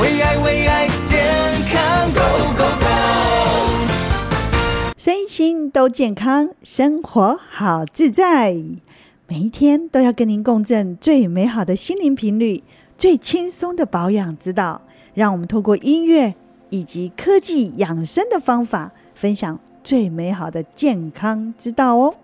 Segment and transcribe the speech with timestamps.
[0.00, 1.24] 为爱为爱健
[1.70, 2.20] 康 Go
[2.56, 2.86] Go Go，
[4.96, 8.56] 身心都健康，生活好自在。
[9.28, 12.64] 每一天都要跟您共振最美好的心灵频率，
[12.98, 14.82] 最轻松的保养之道。
[15.14, 16.34] 让我们透过音乐
[16.70, 22.16] 以及科技养生的方法，分享最美好的健康之道哦。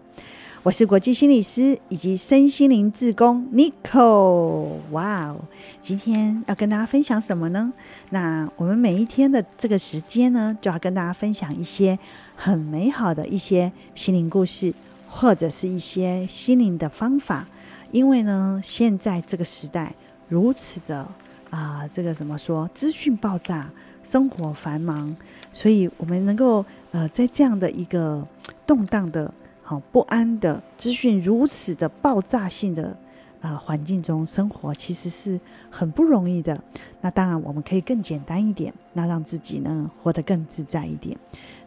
[0.62, 4.66] 我是国际心理师以及身心灵志工 Nico。
[4.90, 5.40] 哇哦，
[5.80, 7.72] 今天要跟大家分享什么呢？
[8.10, 11.98] 那我们每一天的这个时间呢，就要跟大家分享一些
[12.36, 14.74] 很美好的一些心灵故事，
[15.08, 17.46] 或者是一些心灵的方法。
[17.90, 19.94] 因为呢，现在这个时代
[20.28, 21.08] 如此的
[21.48, 22.68] 啊、这个怎么说？
[22.74, 23.70] 资讯爆炸，
[24.04, 25.16] 生活繁忙，
[25.54, 28.28] 所以我们能够呃，在这样的一个
[28.66, 29.32] 动荡的。
[29.70, 32.96] 好不安的资讯，如此的爆炸性的
[33.40, 36.60] 啊、环境中生活，其实是很不容易的。
[37.00, 41.16] 那当然，我们可以更简单一点，那让自己呢活得更自在一点。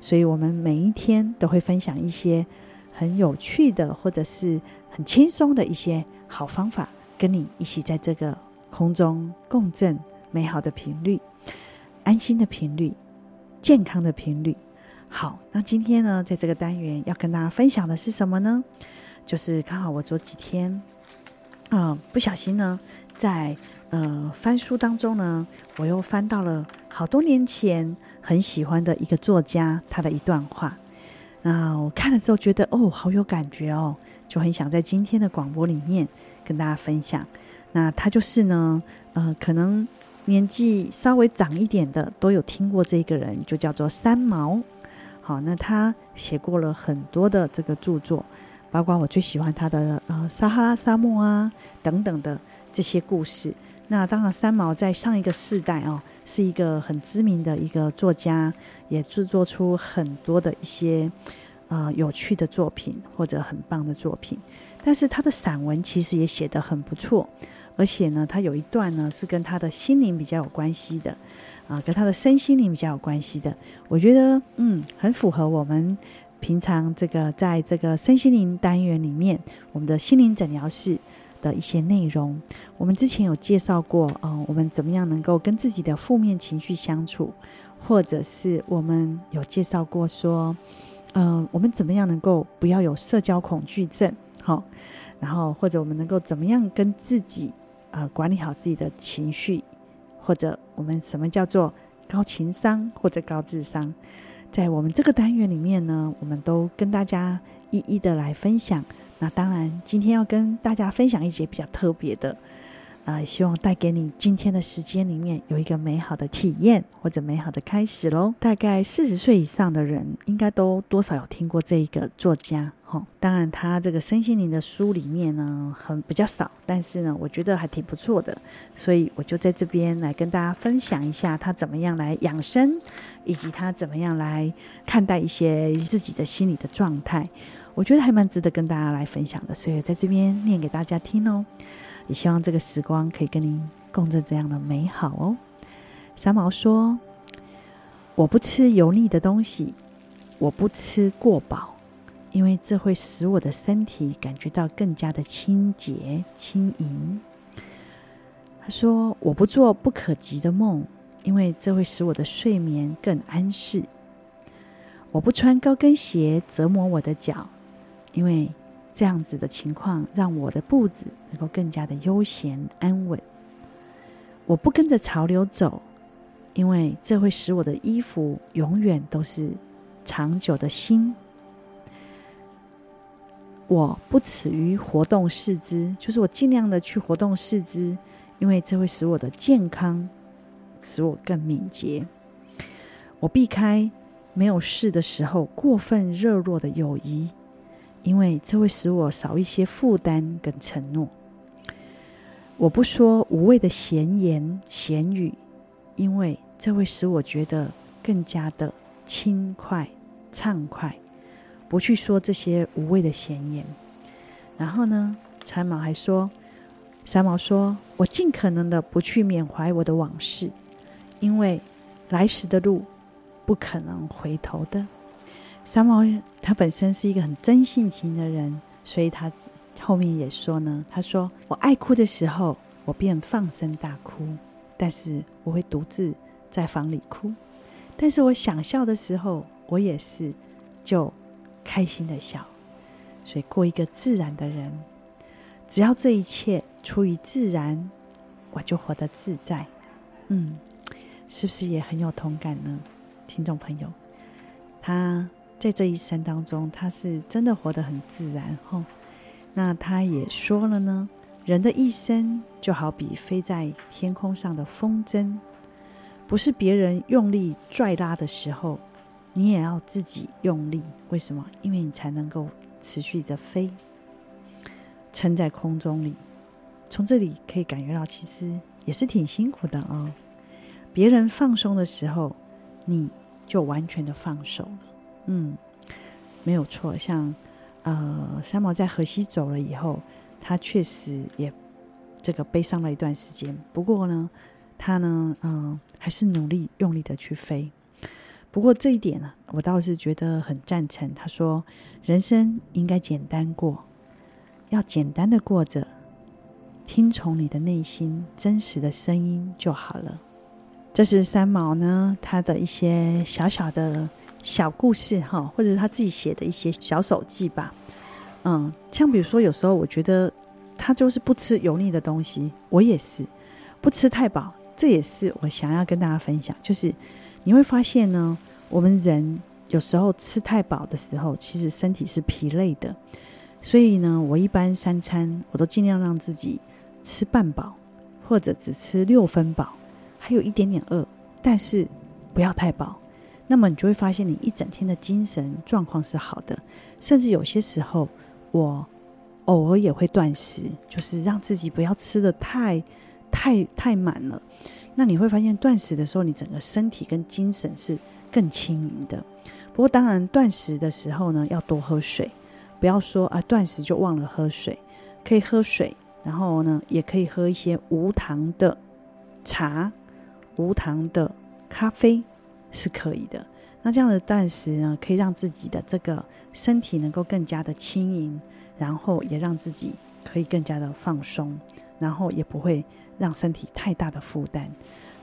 [0.02, 2.45] 所以，我们每一天都会分享一些
[2.92, 8.38] 很有趣的，或者是很轻松的一些好方法，跟你一起在这个
[8.70, 9.97] 空中共振
[10.30, 11.17] 美好的频率、
[12.03, 12.92] 安心的频率、
[13.61, 14.58] 健康的频率。
[15.16, 18.64] 好，那今天呢，在这个单元要跟大家分享的是什么呢？
[19.23, 20.81] 就是刚好我这几天
[21.70, 22.80] 啊、不小心呢，
[23.16, 23.55] 在
[23.92, 25.45] 呃翻书当中呢，
[25.78, 30.75] 我又翻到了好多年前很喜欢的一个作家他的一段话。
[31.44, 33.95] 那我看了之后觉得哦，好有感觉哦，
[34.27, 36.08] 就很想在今天的广播里面
[36.44, 37.23] 跟大家分享。
[37.72, 38.81] 那他就是呢，
[39.14, 39.88] 呃，可能
[40.25, 44.59] 年纪稍微长一点的都有听过这个人，就叫做三毛。
[45.25, 48.25] 好，那他写过了很多的这个著作，
[48.69, 51.49] 包括我最喜欢他的呃撒哈拉沙漠啊
[51.81, 52.38] 等等的
[52.73, 53.53] 这些故事。
[53.88, 58.53] 那当然，三毛在上一个世代哦，是一个很知名的一个作家，
[58.89, 61.09] 也制作出很多的一些
[61.69, 64.37] 呃有趣的作品或者很棒的作品。
[64.83, 67.30] 但是他的散文其实也写得很不错，
[67.77, 71.15] 而且呢，他有一段呢是跟他的心灵比较有关系的。
[71.67, 73.55] 啊，跟他的身心灵比较有关系的，
[73.87, 75.97] 我觉得嗯，很符合我们
[76.39, 79.39] 平常这个在这个身心灵单元里面，
[79.71, 80.97] 我们的心灵诊疗室
[81.41, 82.39] 的一些内容。
[82.77, 87.33] 我们之前有介绍过，啊，我们怎么样能够跟自己的负面情绪相处，
[87.80, 90.55] 或者是我们有介绍过说，
[91.13, 94.61] 呃，我们怎么样能够不要有社交恐惧症，好，
[95.21, 97.53] 然后或者我们能够怎么样跟自己
[97.91, 99.63] 呃管理好自己的情绪。
[100.23, 101.73] 或者我们什么叫做
[102.08, 103.94] 高情商或者高智商，
[104.50, 107.39] 在我们这个单元里面呢，我们都跟大家
[107.72, 108.84] 一一的来分享。
[109.20, 112.36] 那当然，今天要跟大家分享一节比较特别的。
[113.06, 118.34] 啊、希望带给你今天的时间里面有一个美好的体验或者美好的开始喽。
[118.40, 123.05] 大概四十岁以上的人应该都多少有听过这一个作家哦。
[123.20, 128.38] 当然，他这个身心灵的书里面呢，很比较少，但是呢，我觉得还挺不错的。
[128.75, 132.80] 所以我就在这边来跟大家分享一下他怎么样来养生，
[133.25, 134.54] 以及他怎么样来
[134.86, 137.27] 看待一些自己的心理的状态。
[137.75, 141.44] 我觉得还蛮值得跟大家来分享的，所以在这边念给大家听哦。
[142.07, 143.62] 也希望这个时光可以跟您
[143.92, 145.38] 共振这样的美好哦。
[146.15, 147.00] 三毛说
[148.13, 149.74] ：“我不吃油腻的东西，
[150.38, 151.73] 我不吃过饱，
[152.33, 157.21] 因为这会使我的身体感觉到更加的清洁轻盈。”
[158.62, 160.86] 他说：“我不做不可及的梦，
[161.24, 163.81] 因为这会使我的睡眠更安适。
[165.12, 167.48] 我不穿高跟鞋折磨我的脚，
[168.12, 168.51] 因为。”
[168.95, 173.19] 这样子的情况，让我的步子能够更加的悠闲安稳。
[174.45, 175.81] 我不跟着潮流走，
[176.54, 179.50] 因为这会使我的衣服永远都是
[180.06, 181.16] 长久的新。
[183.68, 187.97] 我不耻于活动四肢，就是我尽量的去活动四肢，
[188.39, 190.07] 因为这会使我的健康，
[190.79, 192.06] 使我更敏捷。
[193.19, 193.89] 我避开
[194.33, 197.30] 没有事的时候过分热络的友谊。
[198.04, 201.07] 因为这会使我少一些负担跟承诺。
[202.57, 205.33] 我不说无谓的闲言闲语，
[205.95, 207.71] 因为这会使我觉得
[208.04, 208.74] 更加的
[209.06, 209.88] 轻快
[210.33, 210.94] 畅快。
[211.74, 213.66] 不去说这些无谓的闲言。
[214.60, 216.30] 然后呢，三毛还说，
[217.04, 220.52] 三毛说，我尽可能的不去缅怀我的往事，
[221.20, 221.60] 因为
[222.10, 222.84] 来时的路
[223.44, 224.86] 不可能回头的。
[225.66, 226.04] 三毛
[226.44, 229.31] 他本身是一个很真性情的人，所以他
[229.80, 232.56] 后面也说呢，他说：“我爱哭的时候，
[232.86, 234.22] 我便放声大哭；
[234.78, 236.14] 但是我会独自
[236.52, 237.34] 在房里哭；
[237.98, 240.31] 但是我想笑的时候，我也是
[240.84, 241.12] 就
[241.63, 242.45] 开心的笑。
[243.25, 244.71] 所以，过一个自然的人，
[245.69, 247.89] 只要这一切出于自然，
[248.51, 249.65] 我就活得自在。
[250.27, 250.57] 嗯，
[251.30, 252.80] 是不是也很有同感呢，
[253.25, 253.88] 听众朋友？
[254.81, 258.57] 他在这一生当中，他是真的活得很自然。
[258.69, 258.83] 哦，
[259.54, 261.07] 那他也说了呢，
[261.45, 265.38] 人的一生就好比飞在天空上的风筝，
[266.27, 268.77] 不是别人用力拽拉的时候，
[269.33, 270.81] 你也要自己用力。
[271.09, 271.45] 为什么？
[271.62, 272.47] 因为你才能够
[272.81, 273.69] 持续的飞，
[275.12, 276.15] 撑在空中里。
[276.89, 280.12] 从这里可以感觉到，其实也是挺辛苦的哦。
[280.94, 282.35] 别人放松的时候，
[282.85, 283.09] 你
[283.47, 284.80] 就完全的放手了。
[285.25, 285.57] 嗯，
[286.44, 286.95] 没有错。
[286.95, 287.33] 像
[287.81, 290.00] 呃，三毛在荷西走了以后，
[290.39, 291.51] 他确实也
[292.21, 293.57] 这个悲伤了一段时间。
[293.74, 294.30] 不过呢，
[294.77, 297.71] 他呢，嗯、还是努力用力的去飞。
[298.54, 301.12] 不过这一点呢，我倒是觉得很赞成。
[301.16, 301.64] 他说，
[302.04, 303.84] 人生应该简单过，
[304.70, 305.88] 要简单的过着。
[306.86, 310.22] 听从你的内心真实的声音就好了。
[310.94, 314.08] 这是三毛呢，他的一些小小的
[314.44, 317.74] 小故事哈，或者是他自己写的一些小手记吧。
[318.44, 320.32] 嗯，像比如说，有时候我觉得
[320.78, 323.26] 他就是不吃油腻的东西，我也是
[323.82, 326.56] 不吃太饱，这也是我想要跟大家分享。
[326.62, 326.94] 就是
[327.44, 328.38] 你会发现呢，
[328.69, 332.95] 我们人有时候吃太饱的时候，其实身体是疲累的。
[333.62, 336.60] 所以呢，我一般三餐我都尽量让自己。
[337.06, 337.75] 吃半饱，
[338.25, 339.74] 或者只吃六分饱，
[340.18, 341.06] 还有一点点饿，
[341.42, 341.86] 但是
[342.34, 342.98] 不要太饱。
[343.45, 346.57] 那么你就会发现，你一整天的精神状况是好的。
[347.01, 348.07] 甚至有些时候，
[348.51, 348.88] 我
[349.44, 352.81] 偶尔也会断食，就是让自己不要吃得太、
[353.30, 354.42] 太、太满了。
[354.95, 357.98] 那你会发现，断食的时候，你整个身体跟精神是
[358.31, 359.24] 更轻盈的。
[359.74, 362.31] 不过，当然断食的时候呢，要多喝水，
[362.80, 364.78] 不要说啊，断食就忘了喝水，
[365.25, 365.95] 可以喝水。
[366.24, 368.78] 然后呢，也可以喝一些无糖的
[369.44, 369.92] 茶、
[370.56, 371.30] 无糖的
[371.68, 372.24] 咖啡
[372.72, 373.45] 是可以的。
[373.81, 376.24] 那这样的断食呢，可以让自己的这个
[376.54, 378.40] 身体能够更加的轻盈，
[378.78, 379.94] 然后也让自己
[380.24, 381.60] 可以更加的放松，
[382.00, 382.86] 然后也不会
[383.18, 384.69] 让身体太大的负担。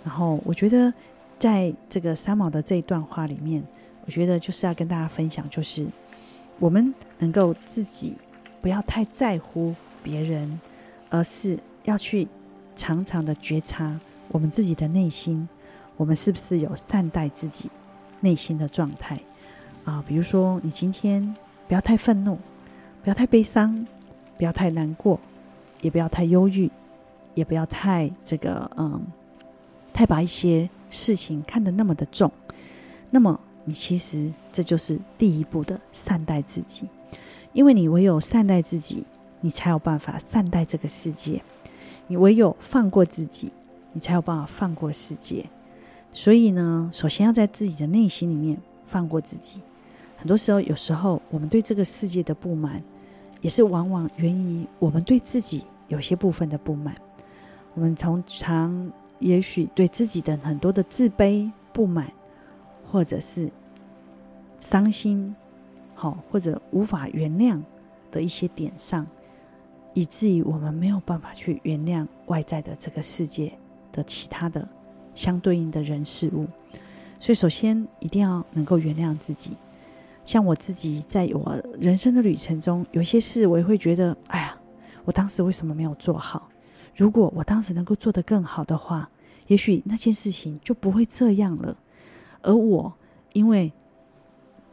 [0.05, 0.93] 然后我觉得，
[1.39, 3.63] 在这个三毛的这一段话里面，
[4.07, 5.87] 我觉得就是要跟大家分享，就是
[6.59, 8.17] 我们能够自己
[8.61, 10.61] 不要太在乎别人。
[11.13, 12.29] 而是要去
[12.77, 13.99] 常常的觉察
[14.29, 15.49] 我们自己的内心，
[15.97, 17.69] 我们是不是有善待自己
[18.21, 19.19] 内心的状态
[19.85, 20.05] 啊？
[20.07, 21.35] 比如说，你今天
[21.67, 22.39] 不要太愤怒，
[23.03, 23.85] 不要太悲伤，
[24.39, 25.19] 不要太难过，
[25.81, 26.71] 也不要太忧郁，
[27.35, 29.05] 也不要太这个嗯，
[29.93, 32.31] 太把一些事情看得那么的重。
[33.11, 36.89] 那么，你其实这就是第一步的善待自己，
[37.53, 39.05] 因为你唯有善待自己。
[39.43, 41.43] 你才有办法善待这个世界，
[42.09, 43.51] 你唯有放过自己，
[43.95, 45.47] 你才有办法放过世界。
[46.13, 49.63] 所以呢，首先要在自己的内心里面放过自己。
[50.19, 52.85] 很多时候，有时候我们对这个世界的不满，
[53.41, 56.95] 也是往往源于我们对自己有些部分的不满。
[57.75, 62.13] 我们常常也许对自己的很多的自卑、不满，
[62.91, 63.51] 或者是
[64.59, 65.35] 伤心，
[65.95, 67.61] 好，或者无法原谅
[68.11, 69.07] 的一些点上。
[69.93, 73.53] 以至于我们没有办法去原谅外在的这个世界
[73.91, 74.67] 的其他的
[75.17, 76.47] 相对应的人事物，
[77.19, 79.57] 所以首先一定要能够原谅自己。
[80.25, 84.57] 像我自己在我人生的旅程中，有些事我也会觉得，哎呀，
[85.05, 86.49] 我当时为什么没有做好？
[87.01, 89.09] 如果我当时能够做得更好的话，
[89.47, 91.75] 也许那件事情就不会这样了。
[92.43, 92.93] 而我
[93.33, 93.73] 因为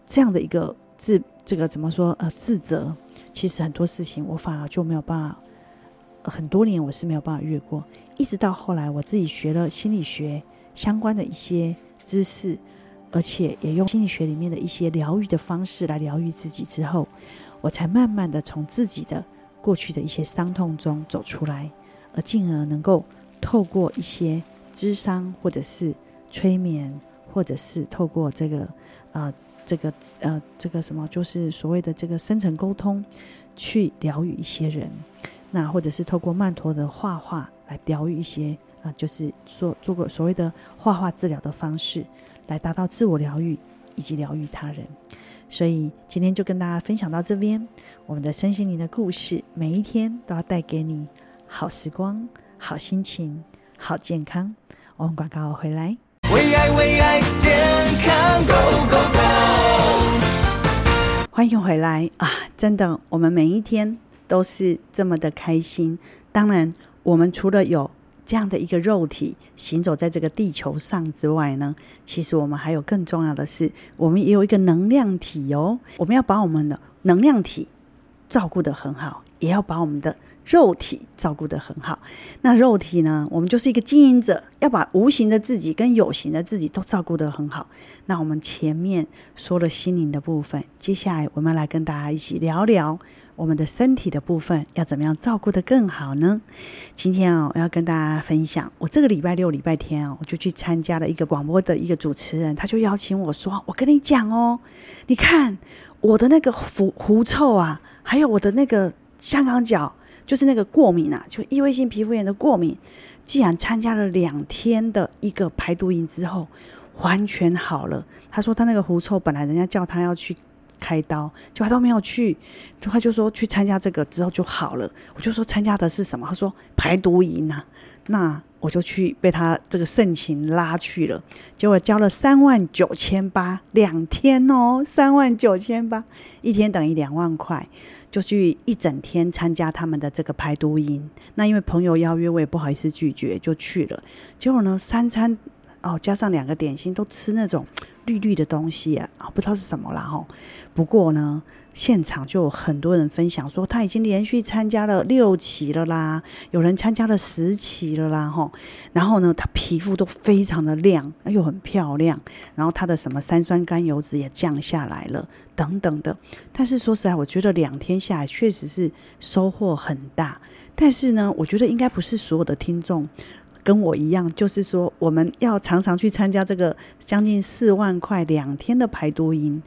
[0.06, 2.94] 这样的一个自这个怎么说呃自责。
[3.32, 7.82] 其实很多事情我反而就没有办法，很多年我是没有办法越过，
[8.18, 10.44] 一直到后来我自己学了心理学
[10.76, 12.60] 相关的一些知识，
[13.10, 17.08] 而且也用心理学里面的一些疗愈的方式来疗愈自己之后，
[17.62, 19.24] 我才慢慢的从自己的
[19.62, 21.72] 过去的一些伤痛中走出来，
[22.14, 23.04] 而进而能够
[23.40, 24.42] 透过一些
[24.74, 25.94] 智商或者是
[26.32, 26.94] 催眠，
[27.34, 28.68] 或者是透过这个
[29.12, 29.34] 呃。
[29.68, 33.04] 这个呃，这个什么，就是所谓的这个深层沟通，
[33.54, 34.90] 去疗愈一些人，
[35.52, 42.06] 那或者是透过曼陀的画画来疗愈一些啊、就是做做过所谓的画画治疗的方式，
[42.48, 43.60] 来达到自我疗愈
[43.96, 44.88] 以及疗愈他人。
[45.50, 47.68] 所以今天就跟大家分享到这边，
[48.06, 51.06] 我们的身心灵的故事，每一天都要带给你
[51.48, 52.28] 好时光、
[52.58, 53.42] 好心情、
[53.78, 54.56] 好健康。
[54.98, 55.98] 我们广告回来。
[56.34, 57.58] 为爱为爱健
[58.04, 58.54] 康 Go
[58.90, 59.18] Go Go！
[61.32, 62.30] 欢迎回来啊！
[62.58, 65.98] 真的，我们每一天都是这么的开心。
[66.32, 66.74] 当然，
[67.04, 67.90] 我们除了有
[68.26, 71.74] 这样的一个肉体行走在这个地球上之外呢，
[72.06, 75.80] 其实我们还有更重要的是，我们也有一个能量体哦。
[75.98, 77.70] 我们要把我们的能量体
[78.28, 80.16] 照顾得很好，也要把我们的
[80.46, 82.00] 肉体照顾得很好。
[82.42, 87.68] 那肉体呢，我们就是一个经营者，要把无形的自己跟有形的自己都照顾得很好。
[88.06, 93.00] 那我们前面说了心灵的部分，接下来我们来跟大家一起聊聊。
[93.36, 96.42] 我们的身体的部分要怎么样照顾得更好呢？
[96.96, 104.60] 今天啊，我要跟大家分享，我这个礼拜六、礼拜天啊，我就去参加了一个广播的一个主持人，他就邀请我说：“我跟你讲哦，
[105.06, 105.56] 你看
[106.02, 109.94] 我的那个狐狐臭啊，还有我的那个香港脚，
[110.26, 112.78] 就是那个过敏啊，就异位性皮肤炎的过敏，
[113.26, 116.48] 既然参加了两天的一个排毒营之后，
[117.02, 118.06] 完全好了。
[118.32, 120.36] 他说他那个狐臭本来人家叫他要去。”
[120.80, 122.38] 开刀，就他都没有去，
[122.80, 124.88] 他就说去参加这个之后就好了。
[125.16, 126.28] 我就说参加的是什么？
[126.28, 127.66] 他说排毒营啊。
[128.10, 131.22] 那我就去被他这个盛情拉去了，
[131.56, 136.04] 结果交了三万九千八，两天哦，三万九千八，
[136.42, 137.68] 一天等于两万块，
[138.10, 141.10] 就去一整天参加他们的这个排毒营。
[141.36, 144.04] 那因为朋友邀约，我也不好意思拒绝，就去了。
[144.40, 145.38] 结果呢，三餐
[145.88, 147.66] 哦加上两个点心，都吃那种。
[148.08, 150.26] 绿绿的东西啊，不知道是什么啦吼。
[150.74, 158.50] 不过呢，现场就有很多人分享说，他已经连续参加了六期了啦，有人参加了十期了啦吼。
[158.94, 162.18] 然后呢，他皮肤都非常的亮，又很漂亮。
[162.56, 166.18] 然后他的什么三酸甘油脂也降下来了，等等的。
[166.54, 168.90] 但是说实在，我觉得两天下来确实是
[169.20, 170.40] 收获很大。
[170.76, 173.10] 但是呢，我觉得应该不是所有的听众。
[173.68, 179.62] 跟我一样，就是说我们要常常去参加这个将近四万块两天的排毒营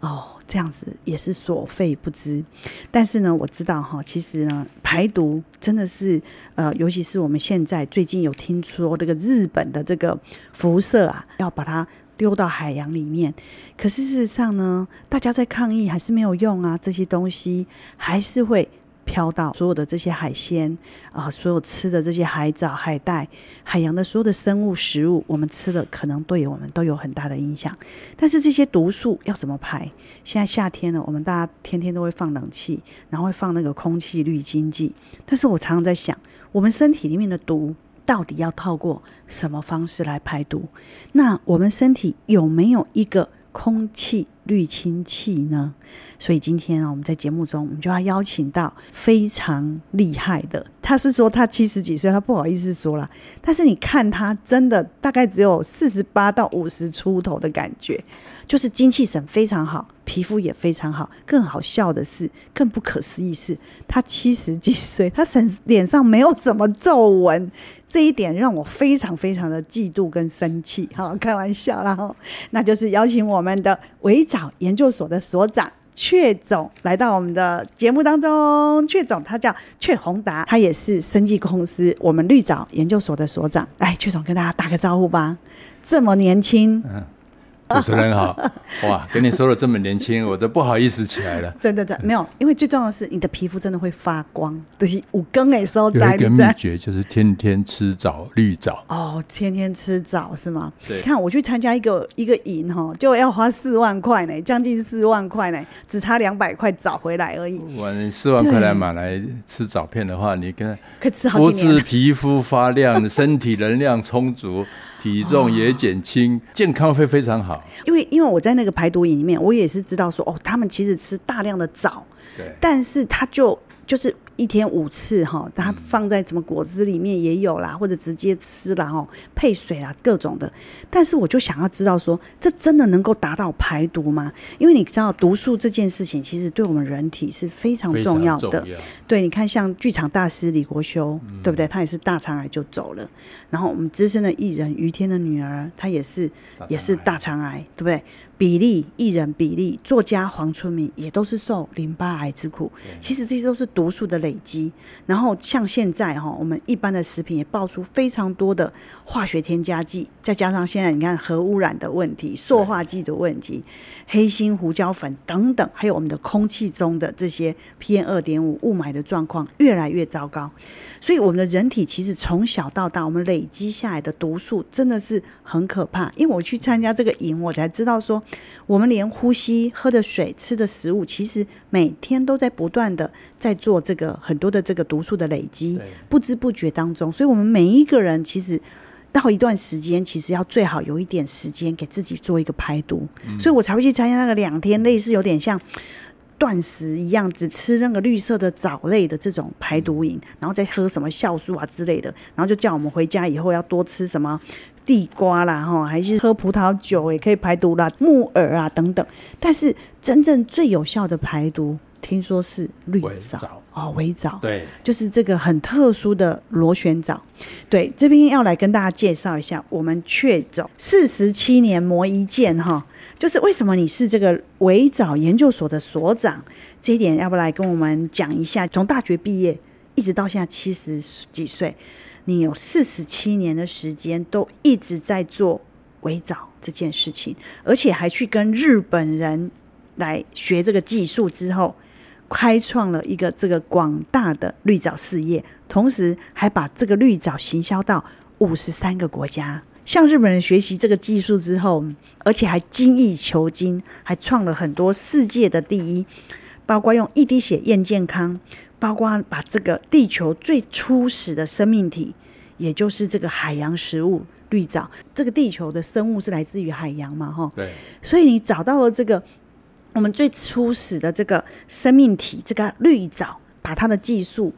[0.00, 2.44] 哦，这样子也是所费不貲。
[2.90, 6.20] 但是呢，我知道哈，其实呢，排毒真的是
[6.56, 10.20] 呃，尤其是我们现在最近有听说这个日本的这个
[10.52, 11.88] 辐射啊，要把它
[12.18, 13.32] 丢到海洋里面。
[13.78, 18.68] 可是事实上呢，大家在抗议还是没有用啊，这些东西还是会。
[19.08, 20.76] 飘到所有的这些海鲜
[21.10, 23.26] 啊，所有吃的这些海藻、海带、
[23.64, 27.74] 海洋的所有的生物食物，我们吃了可能对我们都有很大的影响。
[28.18, 29.90] 但是这些毒素要怎么排？
[30.22, 34.94] 现在夏天了，我们大家天天都会放冷气，然后会放那个空气滤清剂。
[35.24, 36.16] 但是我常常在想，
[36.52, 37.74] 我们身体里面的毒
[38.04, 40.68] 到底要透过什么方式来排毒？
[41.12, 45.72] 那我们身体有没有一个空气滤清器呢？
[46.18, 50.66] 所以今天啊，我们在节目中，我们就要邀请到非常厉害的。
[50.82, 53.08] 他是说他七十几岁，他不好意思说了。
[53.40, 58.02] 但是你看他真的大概只有四十八到五十出头的感觉，
[58.46, 61.08] 就是精气神非常好，皮肤也非常好。
[61.26, 67.52] 更好笑的是，更不可思议是，他七十几岁，他身脸上没有什么皱纹，
[67.88, 70.88] 这一点让我非常非常的嫉妒跟生气。
[70.94, 71.96] 好， 开玩笑啦，
[72.50, 75.72] 那就是邀请我们的围藻研究所的所长。
[75.96, 78.30] 阙总来到我们的节目当中，
[78.86, 83.66] 阙总他叫阙宏达，他也是生技公司我们绿藻研究所的所长。
[83.78, 85.36] 来，阙总跟大家打个招呼吧，
[85.82, 86.84] 这么年轻。
[87.68, 88.34] 主持人好，
[88.84, 91.50] 哇，跟你说的这么年轻，我都不好意思起来了。
[91.60, 96.10] 真的，真的没有，因为最重要的是你的皮肤真的会发光，就是五更的时候在。
[96.12, 98.82] 有一个秘诀就是天天吃枣绿枣。
[98.88, 100.72] 哦，天天吃枣是吗？
[100.86, 100.96] 对。
[100.96, 107.58] 你看我去参加一个一个营哈，就要花四万块呢，将近四万块呢，只差两百块找回来而已。
[107.78, 111.74] 哇，你四万块来买来吃枣片的话，你跟可以吃好几年。
[111.74, 114.64] 不止皮肤发亮， 身体能量充足。
[115.00, 117.62] 体重也减轻，哦，健康会非常好。
[117.86, 122.04] 因为因为我在那个排毒营里面，我也是知道说，哦，他们其实吃大量的枣，
[122.36, 124.14] 对，但是他就就是。
[124.38, 129.04] 一天五次哈，它放在什么果汁里面也有啦，或者直接吃啦，哈，
[129.34, 130.48] 配水啦，各种的。
[130.88, 134.32] 但是我就想要知道说，这真的能够达到排毒吗？
[134.58, 138.64] 因为你知道毒素这件事情，其实对我们人体是非常重要的。
[138.68, 138.78] 要
[139.08, 141.66] 对，你看像剧场大师李国修，嗯、对不对？
[141.66, 143.10] 他也是大肠癌就走了。
[143.50, 146.30] 然后我们资深的艺人于天的女儿，她也是
[146.68, 148.00] 也是大肠癌，对不对？
[148.38, 152.70] 比例艺人比例，作家黄春明也都是受淋巴癌之苦。
[153.00, 154.70] 其实这些都是毒素的累积。
[155.06, 158.72] 然后像现在哈，我们一般的食品也爆出非常多的
[159.04, 163.64] 化学添加剂，再加上现在你看核污染的问题、塑化剂的问题、
[164.06, 170.48] 黑心胡椒粉等等，还有我们的空气中的这些 PM 二点五雾霾的状况越来越糟糕。
[171.00, 176.12] 所以我们的人体其实从小到大，我们累积下来的毒素真的是很可怕。
[176.14, 178.22] 因为我去参加这个营，我才知道说。
[178.66, 188.60] 我们连呼吸、喝的水、吃的食物，其实每天都在不断的在做这个很多的这个毒素的累积，不知不觉当中，所以我们每一个人其实
[189.10, 195.58] 到一段时间，其实要最好有一点时间给自己做一个排毒，嗯、所以我才会去参加那个两天，类似有点像
[196.38, 204.40] 断食一样，只吃那个绿色的藻类的这种排毒饮，然后再喝什么酵素啊之类的，然后就叫我们回家以后要多吃什么。
[204.84, 209.06] 地瓜啦，哈，还是喝葡萄酒也可以排毒啦，木耳啊等等。
[209.38, 217.22] 但是真正最有效的排毒，听说是绿藻，藻哦，微藻，对，就是这个很特殊的螺旋藻。
[217.68, 222.82] 对，这边要来跟大家介绍一下，我们雀总四十七年磨一剑哈，
[223.18, 226.44] 就是为什么你是这个微藻研究所的所长，
[226.80, 228.66] 这一点要不来跟我们讲一下？
[228.68, 229.58] 从大学毕业
[229.96, 231.74] 一直到现在七十几岁。
[232.26, 235.60] 你有四十七年的时间都一直在做
[236.02, 237.34] 微藻这件事情，
[237.64, 239.50] 而且还去跟日本人
[239.96, 241.74] 来学这个技术之后，
[242.28, 248.04] 开创了一个这个广大的绿藻事业，同时还把这个绿藻行销到
[248.38, 251.82] 五十三个国家，向日本人学习这个技术之后，
[252.18, 256.04] 而且还精益求精，还创了很多世界的第一，
[256.66, 258.38] 包括用一滴血验健康。
[258.78, 262.14] 包括把这个地球最初始的生命体，
[262.58, 269.20] 也就是这个海洋食物绿藻，这个地球的生物是来自于海洋嘛，哈，对，所以你找到了这个
[269.94, 274.52] 我们最初始的这个生命体，这个绿藻，把它的技术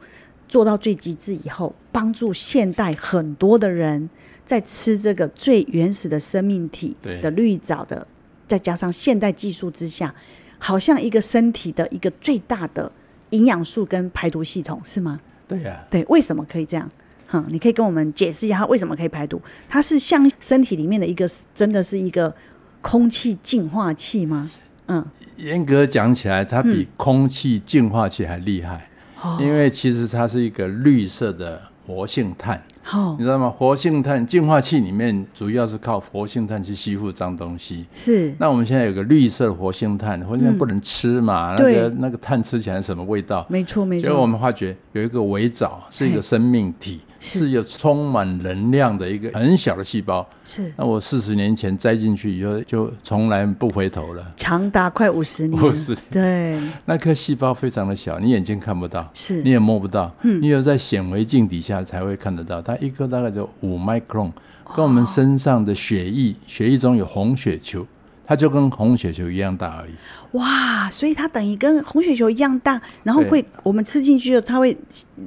[0.47, 4.09] 做到最极致以后，帮助现代很多的人
[4.45, 8.05] 在吃这个最原始的生命体的绿藻的，
[8.47, 10.13] 再加上现代技术之下，
[10.57, 12.91] 好像一个身体的一个最大的。
[13.31, 15.17] 营养素跟排毒系统是吗？
[15.47, 16.91] 对呀、啊，对，为什么可以这样？
[17.27, 19.41] 哼，你可以跟我们解释一下它为什么可以排毒？
[19.69, 22.35] 它是像身体里面的一个，真的是一个
[22.81, 24.51] 空气净化器吗？
[24.87, 25.05] 嗯，
[25.37, 28.89] 严格讲起来，它比空气净化器还厉害，
[29.23, 32.61] 嗯、因为其实它是一个绿色的活性炭。
[32.81, 33.49] 好，你知道吗？
[33.49, 37.85] 活性炭净化器里面主要是靠活性炭去吸附脏东西。
[37.93, 38.33] 是。
[38.39, 41.55] 那我们现在有个绿色活性炭，活性炭不能吃嘛？
[41.55, 43.45] 嗯、那个那个炭吃起来什么味道？
[43.49, 44.09] 没错没错。
[44.09, 47.01] 所以我们发觉有一个围藻是一个生命体。
[47.23, 50.73] 是有充满能量的一个很小的细胞，是。
[50.75, 54.25] 那我四十年前栽进去以后，就从来不回头了。
[54.35, 55.63] 长达快五十年。
[55.63, 56.03] 五十年。
[56.09, 56.59] 对。
[56.85, 62.59] 那颗细胞非常的小，你眼睛看不到，是，你也摸不到，嗯，你有在显微镜底下才会看得到。
[62.59, 64.31] 它一颗大概就五 micron，
[64.75, 67.85] 跟我们身上的血液，血液中有红血球。
[68.31, 69.91] 它就跟红血球一样大而已。
[70.37, 74.77] 哇，所以它等于跟红血球一样大，然后会我们吃进去后，它会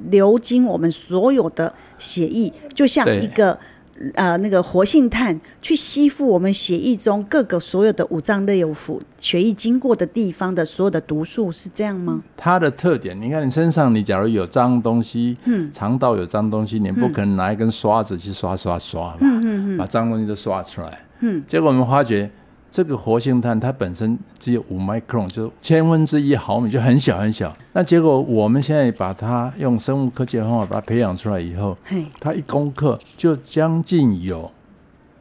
[0.09, 3.59] 流经我们所有的血液，就像一个
[4.15, 12.23] 呃那个活性炭去吸附我们血液中各个所有的五脏六腑血液经过的地方的所有的毒素，是这样吗？
[12.35, 22.31] 它的特点，你看你身上，你假如有脏东西，嗯，肠道有脏东西，你不可能拿一根刷子去刷刷刷吧，嗯嗯嗯，把脏东西都刷出来，嗯，结果我们发觉。
[22.75, 27.55] 这个活性炭它本身只有五 micron，就千分之一毫米，就很小很小。
[27.71, 31.77] 那结果我们现在把它用生物科技的方法把它培养出来以后，
[32.19, 34.51] 它一公克就将近有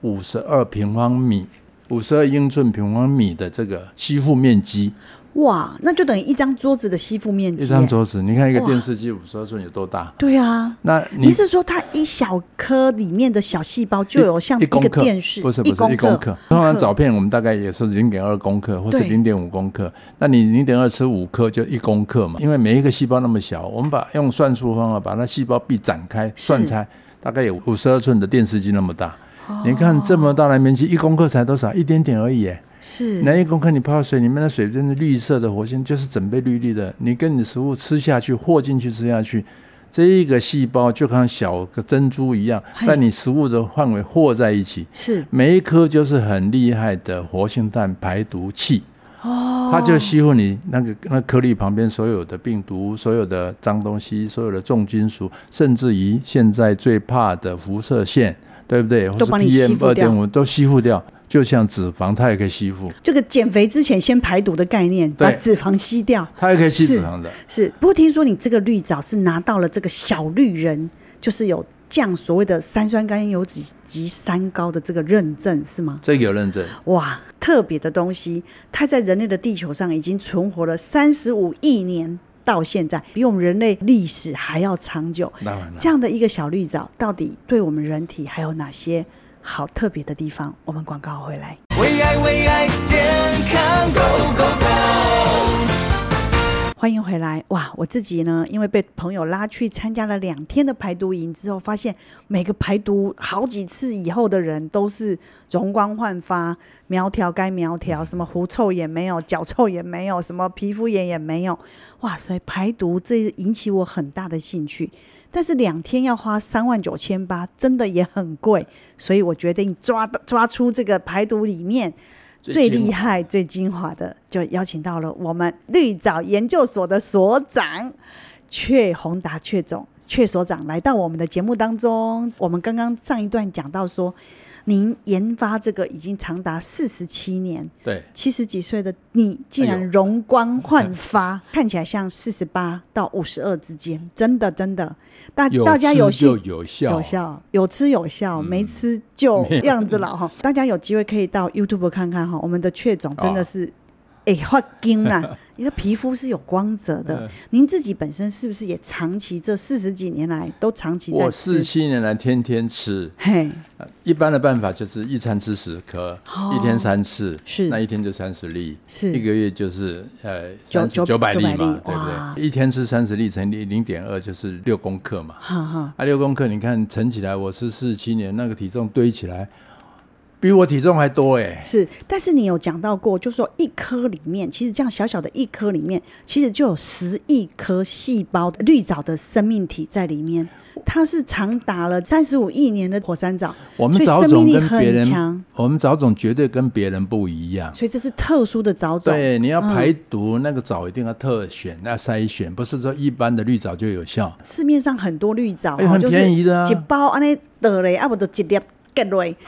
[0.00, 1.46] 五十二平方米，
[1.90, 4.92] 五十二英寸平方米的这个吸附面积。
[5.34, 7.64] 哇，那就等于一张桌子的吸附面积。
[7.64, 10.12] 一张桌子，你看一个电视机五十二寸有多大？
[10.16, 15.40] 对啊，那你，你是说它一小颗里面的小细胞就有像一个电视？
[15.42, 16.36] 不是不是一公克。
[16.48, 19.92] 通常照片我们大概也是零点二公克或是零点五公克。
[20.18, 22.38] 那你零点二吃五克就一公克嘛？
[22.40, 26.86] 因为每一个细胞那么小，我们把用算术方法把那细胞壁展开算出来，
[27.20, 29.16] 大概有五十二寸的电视机那么大。
[29.64, 31.74] 你看这么大的面积，一公克才多少？
[31.74, 32.50] 一点点而已。
[32.86, 36.94] 是，那一公克你泡水里面的水真的绿色的活性，就是整杯绿绿的。
[36.98, 39.42] 你跟你的食物吃下去，和进去吃下去，
[39.90, 44.86] 这一个细胞就像小个珍珠一样，在你食物的范围和在一起。
[44.92, 48.82] 是，每一颗就是很厉害的活性炭排毒器。
[49.22, 58.36] 哦，它就吸附你那个那颗粒旁边所有的病毒、所有的脏东西、所有的重金属，甚至于现在最怕的辐射线，
[58.68, 59.08] 对不对？
[59.16, 61.02] 都把你吸附掉，或是 PM 二点五都吸附掉。
[61.34, 62.92] 就像脂肪，它也可以吸附。
[63.02, 67.28] 这个减肥之前先排毒的概念，把脂肪吸掉，它也可以吸脂肪的。
[67.48, 70.88] 是，是，不过听说你这个绿藻是拿到了这个小绿人，
[71.20, 75.98] 就是有降所谓的三酸甘油酯及三高的这个认证，是吗？
[76.00, 76.64] 这个有认证。
[76.84, 82.20] 哇，特别的东西，它在人类的地球上已经存活了三十五亿年。
[82.44, 85.32] 到现在比我们人类历史还要长久，
[85.78, 89.04] 这样的一个小绿藻，到底对我们人体还有哪些
[89.46, 90.54] 好特别的地方？
[90.64, 91.58] 我们广告回来。
[91.78, 93.04] 为爱为爱健
[93.50, 94.00] 康 Go
[94.34, 94.66] Go Go，
[96.74, 97.44] 欢迎回来！
[97.48, 101.94] 哇，我自己呢，因为被朋友拉去参加了两天的排毒营之后，发现
[102.26, 105.18] 每个排毒好几次以后的人都是
[105.50, 111.58] 容光焕发、苗条该苗条，什么狐臭也没有，脚臭也没有，什么皮肤炎也没有。
[112.00, 114.90] 哇塞，排毒这引起我很大的兴趣，
[115.34, 118.64] 但是两天要花三万九千八，真的也很贵，
[118.96, 121.92] 所以我决定抓抓出这个排毒里面
[122.40, 127.92] 最厉害、最精华的，就邀请到了我们绿藻研究所的所长
[128.48, 132.32] 阙宏达阙总阙所长来到我们的节目当中。
[132.38, 134.14] 我们刚刚上一段讲到说。
[134.64, 144.96] 您研发这个已经长达四十七年，对，七十几岁的你竟然容光焕发，哎、 看起来像四十八到五十二之间，真的真的，
[145.34, 150.30] 大大家有就有效，有效，有吃有效，嗯、没吃就 样子了哈。
[150.40, 153.64] 大家有机会可以到 YouTube 看看哈，我们的阙总真的是。
[153.64, 153.70] 哦
[154.26, 155.36] 哎，发金啦！
[155.56, 157.28] 你的皮肤是有光泽的。
[157.50, 161.24] 您自己本身是不是也长期这四十几年来都长期在吃？
[161.24, 163.10] 我四七年来天天吃。
[163.16, 163.50] 嘿，
[164.02, 166.18] 一般的办法就是一餐吃十颗，
[166.56, 172.00] 一天三次，是那一天就三十粒，是一个月就是呃九九百粒嘛，对不
[172.34, 172.44] 对？
[172.44, 175.36] 一天吃三十粒乘以零点二就是六公克嘛。
[175.38, 179.48] 哈哈，啊六公克，你看乘起来，我是四十七年那个体重堆起来。
[180.44, 181.58] 比我体重还多哎！
[181.58, 190.46] 是，但是你有讲到过，就是说一颗里面，其实这样小小的一颗里面，其实就有十亿颗细胞的绿藻的生命体在里面。
[190.84, 199.14] 它是长达了三十五亿年的火山藻，我们藻种跟别人强，我们藻种绝对跟别人不一样，所以这是特殊的藻种。
[199.14, 204.36] 对，你要排毒，嗯、那个藻一定要特选，要筛选，不是说一般的绿藻就有效。
[204.42, 208.60] 市面上很多绿藻，欸、很便宜的、啊，一包安尼得嘞，啊不都一粒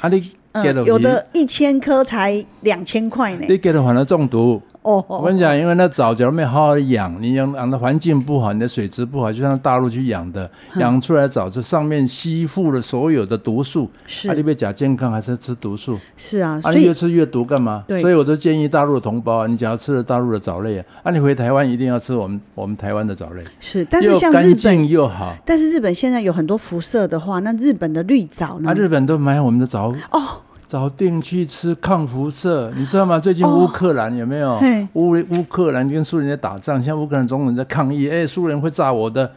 [0.01, 0.21] 啊你。
[0.59, 4.59] 嗯、有的一千颗才两千块呢，你给的反而中毒。
[4.87, 15.99] 哦，我跟你讲，因为那藻假如没好好养，你养养的环境不好，你的水质不好，就像大陆去养的，养出来的藻这上面吸附了所有的毒素，是啊，你被假健康还是吃毒素？
[16.17, 17.83] 是啊，啊，你越吃越毒干嘛？
[17.89, 23.43] 对，所以我都建议大陆的同胞啊，你只要吃了大陆的藻类啊，啊，你回台湾一定要吃我们我们台湾的藻类。
[23.59, 28.71] 是，但是像日本又好，但是日本现在有很多辐射的话，那日本的绿藻呢？
[28.71, 30.23] 啊，日本都买我们的藻哦。
[30.67, 33.19] 早定去吃抗辐射，你知道吗？
[33.19, 34.59] 最近乌克兰有没有？
[34.95, 39.31] 乌乌克兰跟苏联在打仗，现在乌克兰总统在抗议，哎，苏联会炸我的。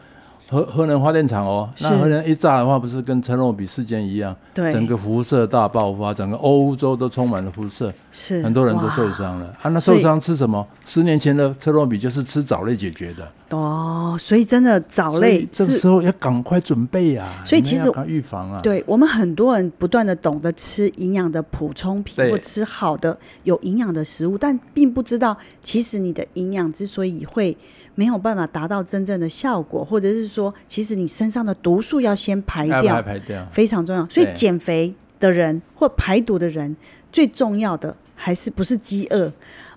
[0.48, 9.70] 核核能发电厂哦，那核能一炸的话，不是跟车诺比事件一样，对，整个辐射大爆发，整个欧洲都充满了辐射，是很多人都受伤了啊。
[9.70, 10.66] 那受伤吃什么？
[10.84, 14.16] 十年前的车诺比就是吃藻类解决的哦。
[14.20, 17.42] 所以真的藻类，这个时候要赶快准备啊。
[17.44, 27.56] 所以其实预防啊，对我们很多人不断的懂得吃营养的补充品，或吃好的有营养的食物，但并不知道其实你的营养之所以会。
[27.96, 34.06] 没有办法达到真正的效果，或者是说，其实你身上的毒素要先排掉，排排掉非常重要。
[34.08, 36.74] 所以减肥的人或排毒的人，
[37.12, 39.30] 最重要的还是不是饥饿，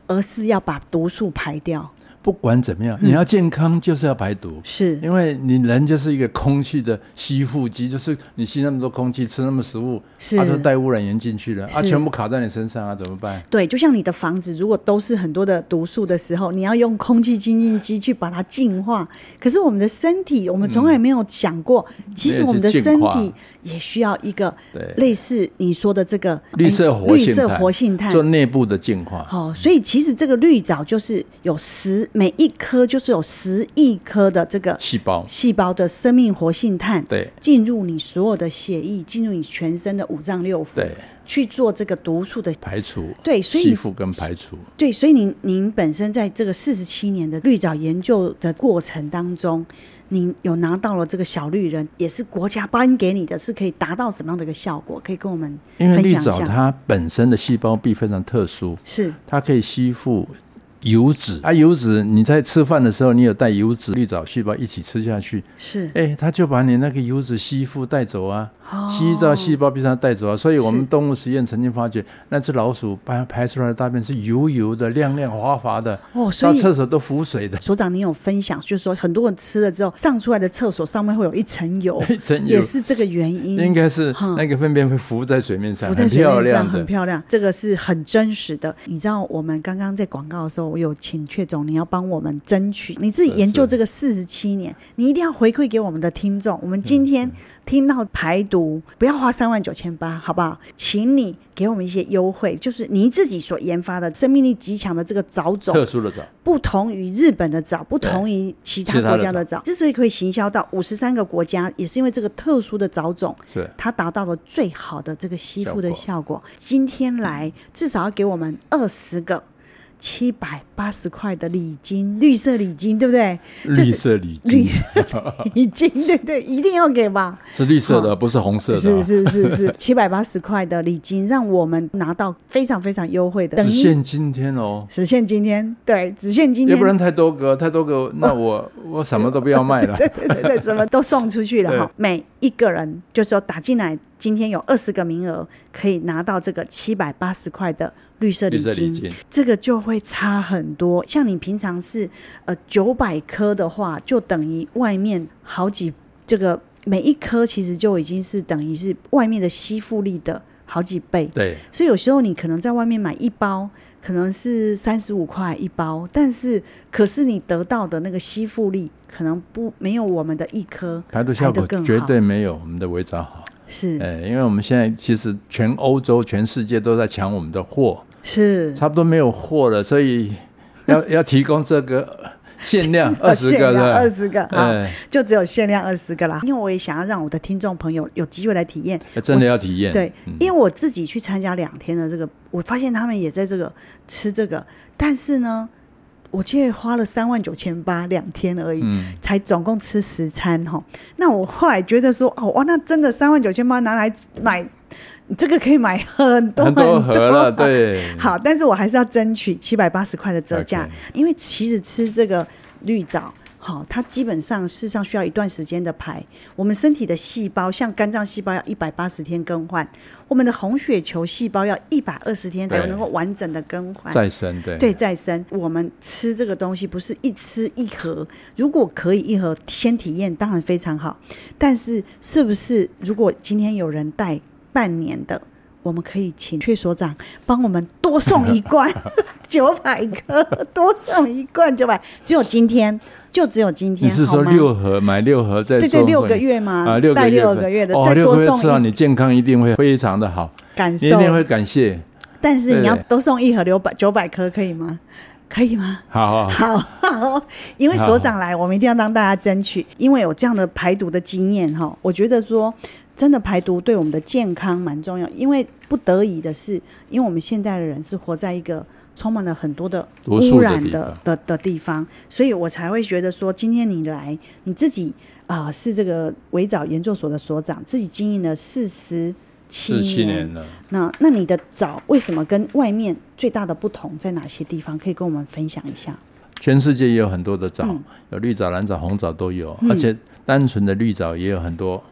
[0.07, 1.91] 而是要把毒素排掉。
[2.23, 13.43] 不管怎么样，你要健康就是要排毒，是因为你人就是一个空气的吸附机，就是你吸那么多空气，吃那么食物，是它就带污染源进去了，啊，全部卡在你身上啊，怎么办？
[13.49, 19.05] 对，就像你的房子如果都是很多的毒素的时候，你要用空气清净机去把它净化。
[19.37, 23.33] 可是我们的身体，我们从来没有想过，其实我们的身体
[23.63, 24.55] 也需要一个
[24.95, 29.25] 类似你说的这个绿色活性绿色活性炭做内部的净化。
[29.27, 32.09] 好，所以其实这个绿藻就是有十。
[32.13, 40.91] 每一颗就是有十亿颗的这个细胞，细胞的生命活性炭，对，进入你所有的血液，进入你全身的五脏六腑，对，
[41.25, 49.65] 去做这个毒素的排除，对，所以吸附跟排除，对，所以您您本身在这个四十七年的绿藻研究的过程当中，
[50.09, 55.01] 您有拿到了这个小绿人，也是国家颁给你的，是可以达到什么样的一个效果？
[55.03, 56.09] 可以跟我们分享一下。
[56.09, 60.27] 因为绿藻它本身的细胞壁非常特殊，是它可以吸附。
[60.83, 68.49] 油脂啊，油脂你在吃饭的时候，你有带油脂绿藻细胞一起吃下去，是，哎，它就把你那个油脂吸附带走啊。
[68.89, 77.59] 吸到细胞壁上带走啊，所以我们动物实验曾经发觉，那只老鼠排排出来的大便是油油的、亮亮滑滑的，哦，所以到厕所都浮水的。
[77.59, 83.57] 所长，你有分享，就是说很多人吃了之后，上出来的厕所上面会有一层油， 一层油也是这个原因。
[83.57, 88.73] 应该是那个粪便会浮在水面上，浮在水面上很漂亮，这个是很真实的。
[88.85, 96.59] 你知道，我们刚刚在广告的时候，我有请阙总，你要帮我们争取，你自己研究这个四十七年，你一定要回馈给我们的听众。
[96.63, 97.31] 我们今天。
[97.65, 100.59] 听到排毒不要花三万九千八，好不好？
[100.75, 109.61] 请你给我们一些优惠，就是你自己所研发的生命力极强的这个藻种，特殊的藻，不同于日本的藻，不同于其他国家的藻。
[109.61, 116.03] 之所以可以行销到五十三个国家，也是因为这个特殊的藻种，是它达到了最好的这个吸附的效果。
[116.13, 119.41] 效果今天来至少要给我们二十个。
[120.03, 123.39] 七百八十块的礼金，绿色礼金，对不对？
[123.63, 124.67] 绿色礼金，
[125.53, 126.41] 礼金，对不对？
[126.41, 127.39] 一定要给吧？
[127.49, 128.77] 是绿色的，哦、不是红色的。
[128.77, 133.63] 是是是是， 七百八十块的礼金，让我们拿到非常非常优惠的。
[133.63, 136.75] 只限今天哦，只限今天，对，只限今天。
[136.75, 139.95] 要不然太多个，太多个，那我、哦、我什么都不要卖了。
[139.95, 141.89] 对对对对，什么都送出去了哈。
[141.95, 143.97] 每一个人就是说打进来。
[144.19, 151.05] 今天有二十个名额可以拿到这个七百八十块的绿色礼金，金这个就会差很多。
[151.05, 152.09] 像你平常是
[152.45, 155.93] 呃九百颗的话，就等于外面好几
[156.25, 161.29] 这个每一颗其实就已经是等于是外面的吸附力的好几倍。
[161.33, 163.69] 对，所以有时候你可能在外面买一包
[164.03, 166.61] 可能是三十五块一包，但是
[166.91, 173.45] 可是你得到的那个吸附力可能不没有我们的一颗排毒效果绝对没有我们的微藻好。
[173.65, 178.73] 是，哎，因为我们现在其实全欧洲、全世界都在抢我们的货，是。
[178.73, 180.33] 差不多没有货了，所以
[180.85, 182.33] 要 要提供这个
[182.65, 186.39] 限量二十个的，二十个，啊，就只有限量二十个啦。
[186.43, 189.91] 因为我也想要让我的听众朋友有机会来体验，真的要体验。
[189.91, 193.71] 对，因为我自己去参加两天的这个，我发现他们也在这个
[194.07, 194.65] 吃这个，
[194.97, 195.69] 但是呢。
[196.33, 200.83] 我记得花了三万九千八两天而已，嗯、才总共吃十餐哈。
[201.17, 204.67] 那我后来觉得说，哦哇，那真的三万九千八拿来买，
[205.37, 206.83] 这个可以买很多很多，
[207.29, 208.15] 了， 对。
[208.17, 212.45] 好，但是我还是要争取七百八十块的折价.因为其实吃这个
[212.81, 213.33] 绿藻。
[213.57, 216.21] 好，它基本上事实上需要一段时间的排。
[216.53, 219.87] 我们身体的细胞，像肝脏细胞要一百八十天更换，
[220.27, 224.61] 我们的红血球细胞要一百二十天才能够完整的更换再生。
[224.63, 225.45] 对对，再生。
[225.49, 231.17] 我们吃这个东西不是一吃一盒，如果可以一盒先体验，当然非常好。
[231.57, 234.41] 但是是不是如果今天有人带
[234.73, 235.41] 半年的，
[235.83, 238.91] 我们可以请阙所长帮我们多送一罐
[239.47, 242.99] 九百颗，多送一罐九百，只有今天。
[243.33, 245.89] 就只有今天，你是说六盒买六盒再送？
[245.89, 246.85] 对对，六个月吗？
[246.87, 251.99] 啊，六个月，六个月的，哦，六个月吃到你健康一定会非常的好，感受一定会感谢。
[252.39, 254.99] 但是你要多送一盒六百九百颗，可以吗？
[255.49, 256.01] 可以吗？
[256.09, 257.41] 好，好，好，
[257.77, 262.71] 因为所长来，我们一定要让大家争取，因为有这样的排毒的经验哈，我觉得说。
[263.15, 266.73] 真的排毒对我们的健康蛮重要，因为不得已的是，
[267.09, 268.83] 因为我们现在的人是活在一个
[269.15, 275.13] 充满了很多的污染的的的，的地方，所以我才会觉得说，今天你来，你自己
[275.45, 279.33] 啊、呃、是这个围藻研究所的所长，自己经营了四十
[279.67, 280.65] 七年了。
[280.89, 284.97] 那那你的藻为什么跟外面最大的不同在哪些地方？
[284.97, 286.17] 可以跟我们分享一下。
[286.59, 292.03] 全世界也有很多的藻，嗯、有绿藻、蓝藻、红藻都有，而且单纯的绿藻也有很多。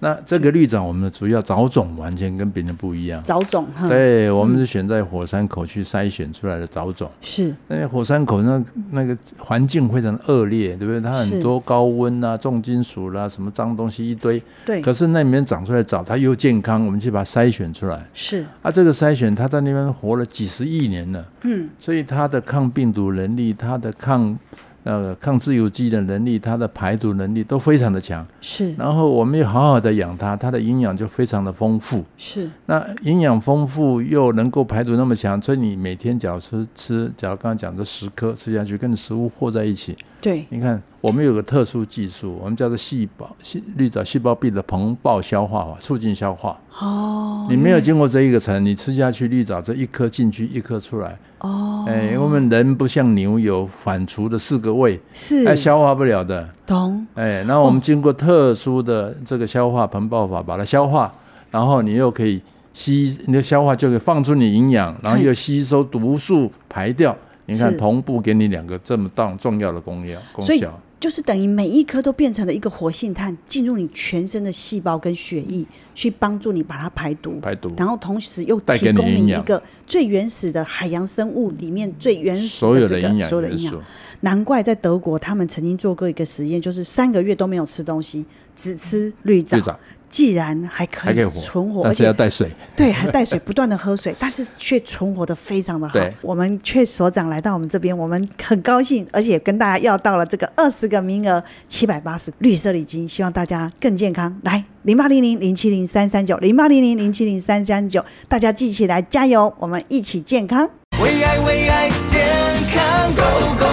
[0.00, 3.22] 那这个绿藻，我们的主要藻种完全跟别人不一样。
[3.22, 7.10] 藻种，对，我们是选在火山口去筛选出来的藻种。
[7.20, 11.00] 是，那火山口那那个环境非常恶劣，对不对？
[11.00, 14.42] 它很多高温啊、重金属啦、啊、什么脏东西一堆。
[14.64, 14.82] 对。
[14.82, 18.06] 可是那里面长出来藻，它又健康，我们去把它筛选出来。
[18.12, 18.44] 是。
[18.60, 21.24] 啊，这个筛选，它在那边活了几十亿年了。
[21.42, 21.68] 嗯。
[21.80, 24.38] 所以它的抗病毒能力，它的抗。
[24.86, 28.24] 呃，抗自由基的能力，它的排毒能力都非常的强。
[28.40, 32.04] 是，然后我们又好好的养它，它的营养就非常的丰富。
[32.16, 39.96] 是，那营养丰富又能够排毒那么强，所以你每天只要吃吃，假如刚刚讲的十颗吃下去，跟食物和在一起。
[40.20, 40.80] 对，你看。
[41.02, 46.58] 我们有个特殊技术，我们叫做细胞细绿藻细胞壁的膨爆消化法，促进消化。
[46.80, 51.16] 哦，你没有经过这一个层，你吃下去绿藻这一颗进去，一颗出来。
[51.46, 56.48] 哦，哎，我们人不像牛有反刍的四个胃，是，它消化不了的。
[56.66, 57.06] 懂。
[57.14, 61.12] 哎，然后我们经过特殊的这个消化膨爆法把它消化，
[61.50, 67.16] 然后你又可以吸，你的消化就可以放出你营养，然后又吸收毒素排掉。
[67.48, 70.80] 你看同步给你两个这么大重要的功效，功效。
[70.98, 83.82] 就是等于每一颗都变成了一个活性炭，进入你全身的细胞跟血液，去帮助你把它排毒，排毒，然后同时又提供你一个最原始的海洋生物里面最原始的这个所有的营养，所有的营养。
[84.20, 88.24] 难怪在德国，他们曾经做过一个实验，就是三个月都没有吃东西，
[88.56, 89.78] 只吃绿藻。
[90.08, 95.94] 既然还可以存活，而且要带水， 对，还带水，不断的喝水， 但是却存活的非常的好。
[96.22, 104.34] 我们阙所长来到我们这边，我们很高兴，而且跟大家要到了这个二十个名额，七百八十绿色礼金，希望大家更健康。
[104.42, 110.68] 来，零八零零零七零三三九，零八零零零七零三三九，大家记起来，加油，我们一起健康。
[111.02, 112.26] 为爱为爱健
[112.72, 113.65] 康，Go Go！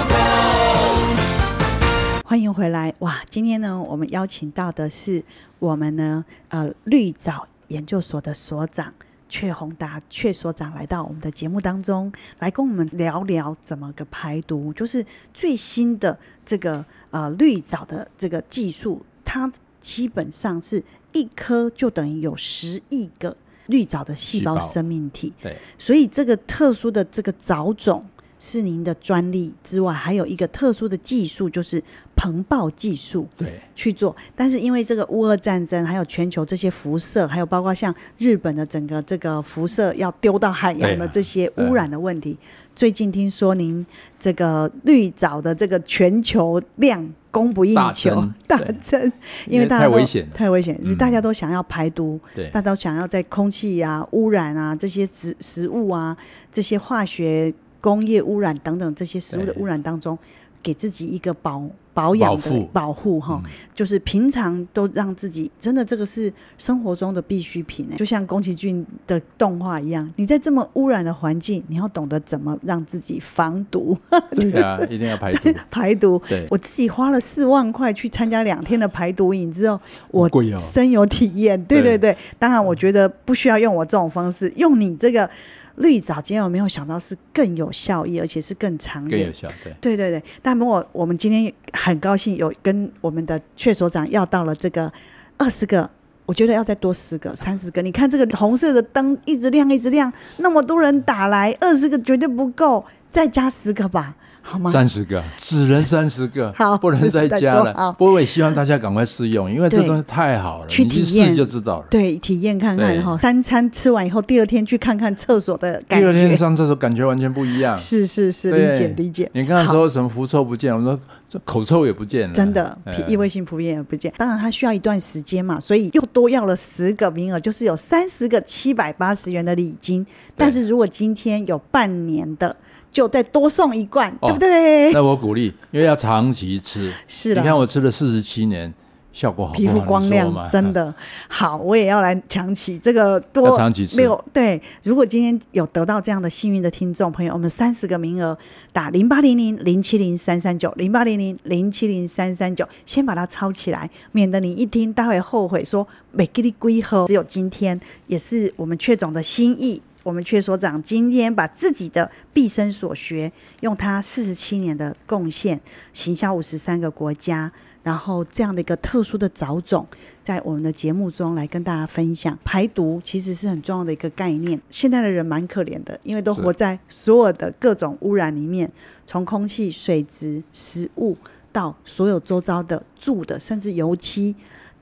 [2.33, 5.23] 欢迎回来，哇，今天呢，我们邀请到的是。
[5.59, 8.91] 我们呢，呃，绿藻研究所的所长
[9.29, 28.03] 阙宏达阙所长来到我们的节目当中，来跟我们聊聊怎么个排毒，就是最新的这个呃绿藻的这个技术，它基本上是一颗就等于有十亿个绿藻的细胞生命体，对，所以这个特殊的这个藻种。
[28.39, 31.81] 是您的专利之外，还有一个特殊的技术，就是
[32.23, 34.15] 膨爆技术，对，去做。
[34.33, 42.37] 但是因为这个乌俄战争，还有全球这些辐射，还有包括像日本的整个这个辐射要丢到海洋的这些污染的问题，
[42.73, 43.85] 最近听说您
[44.17, 49.11] 这个绿藻的这个全球量供不应求，大增，
[49.45, 56.15] 因为大家都太危险，太危险，因为大家都想要排毒，对，大家都想要在空气啊、污染啊这些植食物啊
[56.49, 57.53] 这些化学。
[57.83, 60.17] 工业污染等等这些食物的污染当中，
[60.61, 61.61] 给自己一个保
[61.93, 63.41] 保养的保护哈，
[63.73, 73.97] 就是平常都让自己真的这个是生活中的必需品哎，就像宫崎骏的动画一样，你在这么污染的环境，你要懂得怎么让自己防毒。
[74.31, 75.53] 对啊， 一定要排毒。
[75.69, 76.21] 排毒。
[76.27, 79.79] 对，我自己花了四万块去参加两天的排毒营之后，
[80.09, 81.63] 我深有体验。
[81.65, 85.29] 对对对，当然我觉得不需要用我这种方式，用你这个。
[85.75, 89.09] 绿藻今天我没有想到是更有效益，而且是更长远？
[89.09, 90.23] 更有效，对，对对对。
[90.41, 94.91] 但不过我们今天很高兴有跟我们的阙所长要到了这个
[95.37, 95.89] 二十个，
[96.25, 97.81] 我觉得要再多十个、三十个。
[97.81, 104.15] 你看这个红色的灯一直亮，一直亮，那么多人打来，二十个绝对不够，再加十个吧。
[104.45, 104.69] 好吗？
[104.69, 107.73] 三十个，只能三十个， 好，不能再加了。
[107.97, 111.85] 不过我也希望大家赶快试用，因为这东西太好了，去体验就知道了。
[111.89, 113.17] 对，体验看看哈。
[113.17, 116.01] 三餐吃完以后，第二天去看看厕所的感觉。
[116.01, 117.75] 第二天上厕所感觉完全不一样。
[117.79, 119.31] 是是是，理解理解。
[119.33, 120.75] 你刚才说什么狐臭不见？
[120.75, 122.33] 我说这口臭也不见了。
[122.33, 122.77] 真的，
[123.07, 124.13] 异味性皮肤炎也不见。
[124.17, 130.05] 当然，它需要一段时间嘛，所以又多要了十个名额，就是有三十个七百八十元的礼金。
[130.35, 132.53] 但是如果今天有半年的。
[132.93, 134.93] 就再多送一罐，哦、对不对？
[134.93, 136.93] 那我鼓励，因为要长期吃。
[137.09, 138.71] 是的，你看我吃了四十七年，
[139.11, 140.93] 效果好好，皮肤光亮，真的
[141.27, 141.57] 好。
[141.57, 144.61] 我也要来抢起这个多长期吃没有对。
[144.83, 148.37] 如果今天有得到这样的幸运的听众朋友，我们三十个名额
[148.71, 157.07] 打零八零零零七零三三九零八零零零七零三三九，先把它抄起来，免得你一听待会后悔说每给你归喝。
[157.07, 159.81] 只有今天，也是我们阙总的心意。
[160.03, 165.59] 我们阙所长今天把自己的毕生所学，用他四十七年的贡献，
[165.93, 167.49] 行销五十三个国家，
[167.83, 169.87] 然后这样的一个特殊的藻种，
[170.21, 172.37] 在我们的节目中来跟大家分享。
[172.43, 174.61] 排毒其实是很重要的一个概念。
[174.69, 178.69] 现在的人蛮可怜的，因为都活在所有的各种污染里面，
[179.07, 181.17] 从空气、水质、食物
[181.53, 184.35] 到所有周遭的住的，甚至油漆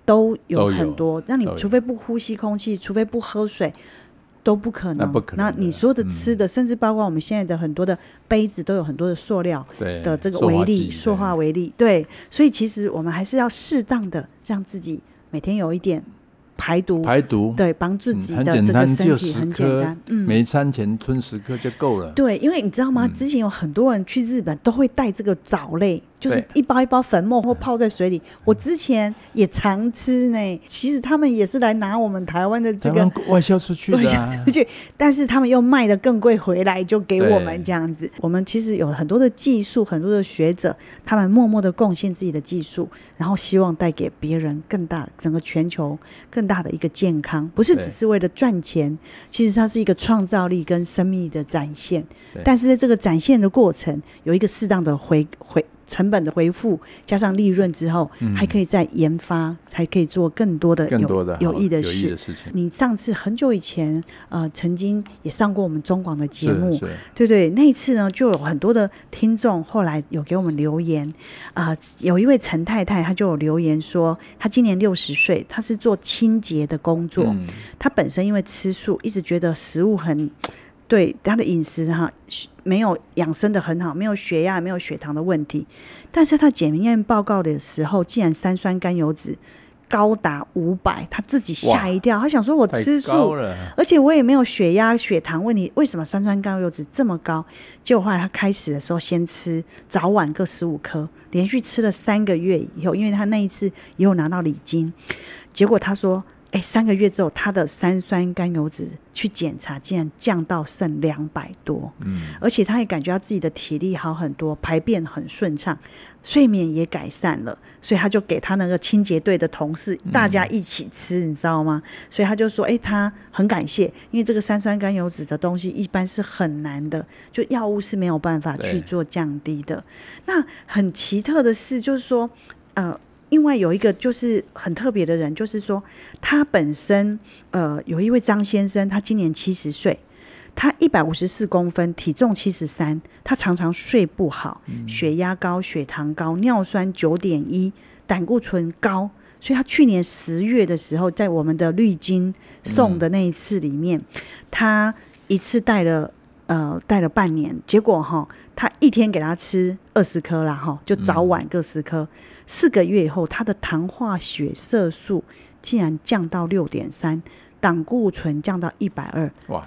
[0.04, 1.22] 都有很多。
[1.28, 3.72] 那你除非不呼吸空气，除非不喝水。
[4.44, 5.12] 都不可能。
[5.12, 9.66] 那，那你说的吃的，嗯，甚至包括我们现在的很多的杯子，都有很多的塑料
[10.04, 11.74] 的这个微粒，塑化微粒。
[11.78, 16.04] 对，所以其实我们还是要适当的让自己每天有一点。
[16.58, 22.12] 排毒，排毒，对，帮自己的这个身体很简单，嗯，每餐前吞十颗就够了。
[22.12, 23.08] 对，因为你知道吗？
[23.08, 28.22] 之前有很多人去日本都会带这个藻类，就是一包一包粉末或泡在水里。
[28.46, 30.62] 我之前也常吃呢。
[30.66, 38.10] 其实他们也是来拿我们台湾的这个外销出去的，外销出去，但是他们又卖的更贵回来，就给我们这样子。
[38.22, 46.62] 我们其实有很多的技术，很多的学者，他们默默的贡献自己的技术，然后希望带给别人更大，整个全球更大。
[46.62, 48.96] 的一个健康，不是只是为了赚钱，
[49.32, 52.06] 其实它是一个创造力跟生命的展现。
[52.44, 62.18] 但是在这个展现的过程，有一个适当的回回成本的回复加上利润之后，嗯、还可以再研发，还可以做更多的有更多的有益的事。
[62.54, 66.80] 你上次很久以前呃曾经也上过我们中广的节目，
[67.14, 71.06] 对对，那一次呢就有很多的听众后来有给我们留言
[71.54, 77.46] 啊、呃，有一位陈太太她就有留言说，她今年六十岁，她是做清洁的工作，嗯、
[77.78, 80.32] 她本身因为吃素，一直觉得食物很。
[80.92, 82.12] 对他的饮食哈，
[82.64, 85.66] 没有养生的很好，没有血压，没有血糖的问题。
[86.12, 89.38] 但是他检验报告的时候，竟然三酸甘油脂
[89.88, 92.20] 高达五百，他自己吓一跳。
[92.20, 93.34] 他想说：“我吃素，
[93.78, 97.46] 而且我也没有血压、血糖问题，为什么三酸甘油脂这么高？”
[97.82, 103.66] 结果后来他开始的时候，先吃早晚各十五颗，连续吃了三个月以后，因为他那一次
[103.96, 104.92] 也有拿到礼金，
[105.54, 106.22] 结果他说。
[106.52, 111.90] 哎，三个月之后，他的三酸甘油脂去检查，竟然降到剩两百多。
[112.00, 115.78] 嗯，而且他也感觉到自己的体力好很多，排便很顺畅，
[116.22, 117.58] 睡眠也改善了。
[117.82, 121.82] 所以他就给他那个清洁队的同事大家一起吃，嗯、你知道吗？
[122.10, 129.82] 所以他就说：“哎，他很感谢，因为这个三酸甘油脂的东西一般是很难的，就药物是没有办法去做降低的。
[130.26, 132.30] 那很奇特的是，就是说，
[132.74, 133.00] 呃。”
[133.32, 135.82] 另外有一个就是很特别的人，就是说
[136.20, 137.18] 他本身
[137.52, 139.98] 呃有一位张先生，他今年七十岁，
[140.54, 147.72] 他一百五十四公分，体重七十三，他常常睡不好，血压高，血糖高，尿酸九点一，
[148.06, 149.10] 胆固醇高，
[149.40, 154.02] 所以他去年十月的时候，在我们的绿金送的那一次里面，
[154.52, 154.94] 他
[155.28, 156.14] 一次带了
[156.48, 158.28] 呃带了半年，结果哈，
[158.62, 162.08] 他一天给他吃二十颗啦哈，就早晚各十颗。
[162.46, 165.24] 四个月以后，他的糖化血色素
[165.64, 167.20] 竟然降到六点三，
[167.60, 169.64] 胆固醇降到一百二，哇，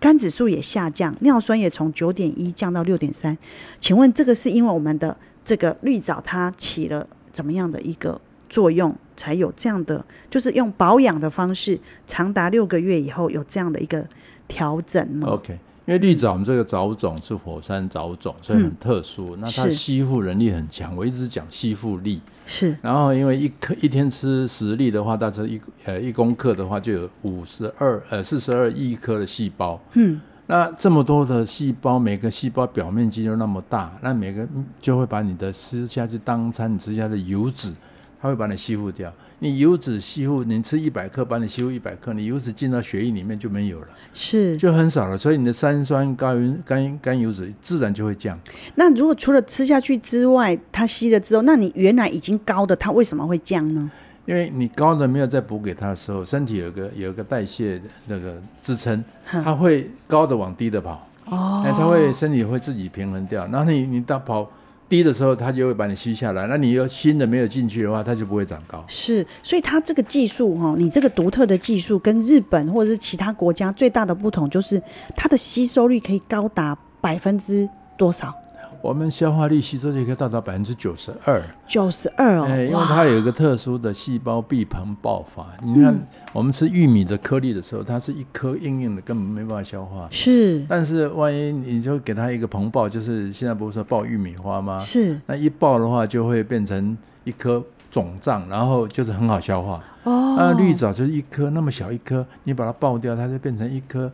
[0.00, 3.38] 肝指数也下降，尿酸也从九点一降到六点三。
[3.80, 14.06] 请问这个是因为我们的这个绿藻它起了怎么样的一个作用，才有这样的，就是用保养的方式，长达六个月以后有这样的一个
[14.46, 15.58] 调整吗？OK。
[15.90, 19.34] 因为绿藻我们这个藻种是火山藻种，所以很特殊。
[19.34, 22.20] 嗯、那它吸附能力很强，我一直讲吸附力。
[22.46, 22.76] 是。
[22.80, 29.80] 然后因为一颗一天吃十粒的话，大致一呃一公克的话就有五十二呃四十二亿颗的细胞。
[29.94, 30.20] 嗯。
[30.46, 34.46] 那这么多的细胞，每个细胞表面积又那么大，那每个
[34.80, 37.74] 就会把你的吃下去当餐，你吃下的油脂，
[38.22, 39.12] 它会把你吸附掉。
[39.42, 48.38] 你油脂吸附，你吃一百克，把你吸附一百克，你油脂进到血液里面就没有了，是就很少了，所以你的三酸甘油甘甘油脂自然就会降。
[48.74, 53.90] 那如果除了吃下去之外，它吸了之后，那你原来已经高的，它为什么会降呢？
[54.26, 64.46] 因为你高的没有再补给它的时候，身体有个有个代谢的那个支撑，它会高的往低的跑，哦，它会身体会自己平衡掉，然后你你到跑。
[64.90, 66.48] 低的时候，它就会把你吸下来。
[66.48, 68.84] 那你有新的没有进去的话，它就不会长高。
[68.88, 74.82] 是，所以它这个技术哈，你这个独特的技术跟日本或者是其他国家最大的不同，就是
[75.16, 77.66] 它的吸收率可以高达百分之
[77.96, 78.34] 多少？
[78.82, 85.48] 我们消化率吸收率可以达到百分之九十二，九十二哦，因为它有一个特殊的细胞壁膨爆法。
[85.62, 85.94] 你看，
[86.32, 90.08] 我们吃玉米的颗粒的时候，它是一颗硬硬的，根本没办法消化。
[90.10, 94.78] 是，但是万一你就给它一个膨爆，就是现在不是说爆玉米花吗？
[94.78, 99.84] 是，那一爆的话就会变成一颗肿胀，然后就是很好消化。
[100.04, 104.10] 哦，那绿藻就是一颗那么小一颗，你把它爆掉，它就变成一颗。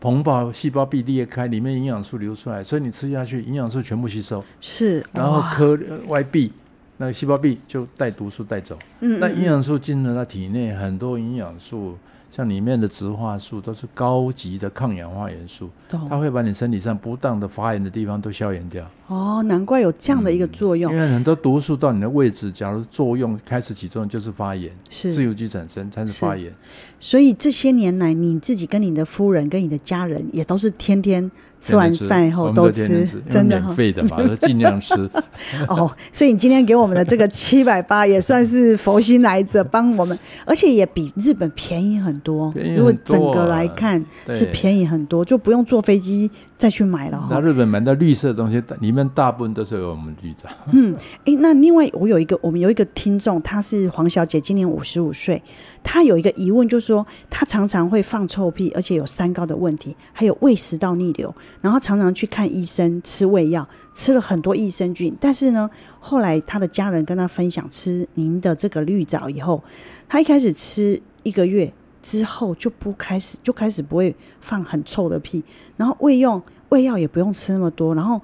[0.00, 4.44] 膨胞细胞壁裂开，里面营养素流出来，所以你吃下去，营养素全部吸收。
[4.60, 6.52] 是，然后颗外壁
[6.96, 8.78] 那个细胞壁就带毒素带走。
[9.00, 11.96] 嗯，嗯，那营养素进入到体内，很多营养素。
[12.30, 18.86] 像里面的植化素都是高级的抗氧化元素，它会把你身体上不当的发炎的地方都消炎掉。
[19.08, 20.92] 哦，难怪有这样的一个作用。
[20.92, 26.52] 嗯、因为很多毒素到你的位置，假如作用开始起作用，就是发炎，是自由基产生才是发炎。
[27.00, 34.94] 所以这些年来，你自己跟你的夫人跟你的家人也都是天天吃完饭以后都吃，真的免费的嘛，尽量吃。
[35.68, 42.28] 哦，所以你今天给我们的这个七百八也算是佛心来着，帮我们，而且也比日本便宜很多。
[42.28, 44.04] 多啊、如果整个来看
[44.34, 47.26] 是便宜很多，就不用坐飞机再去买了。
[47.30, 50.48] 那日本买的绿色的东西，里面大部分都是有我们绿藻。
[50.72, 50.94] 嗯，
[51.24, 55.42] 哎，那另外我有一个，我们有一个听众，她是黄小姐，今年五十五岁，
[55.82, 65.70] 她有一个疑问，就是说她常常会放臭屁，而且有三高的问题，还有胃食道逆流，然后常常去看医生，吃胃药，吃了很多益生菌，但是呢，
[66.00, 69.62] 后来她的家人跟她分享吃您的这个绿藻以后，
[70.08, 71.72] 她一开始吃一个月。
[72.00, 75.42] 之后就不开始，就开始不会放很臭的屁，
[75.76, 78.18] 然后胃用胃药也不用吃那么多，然后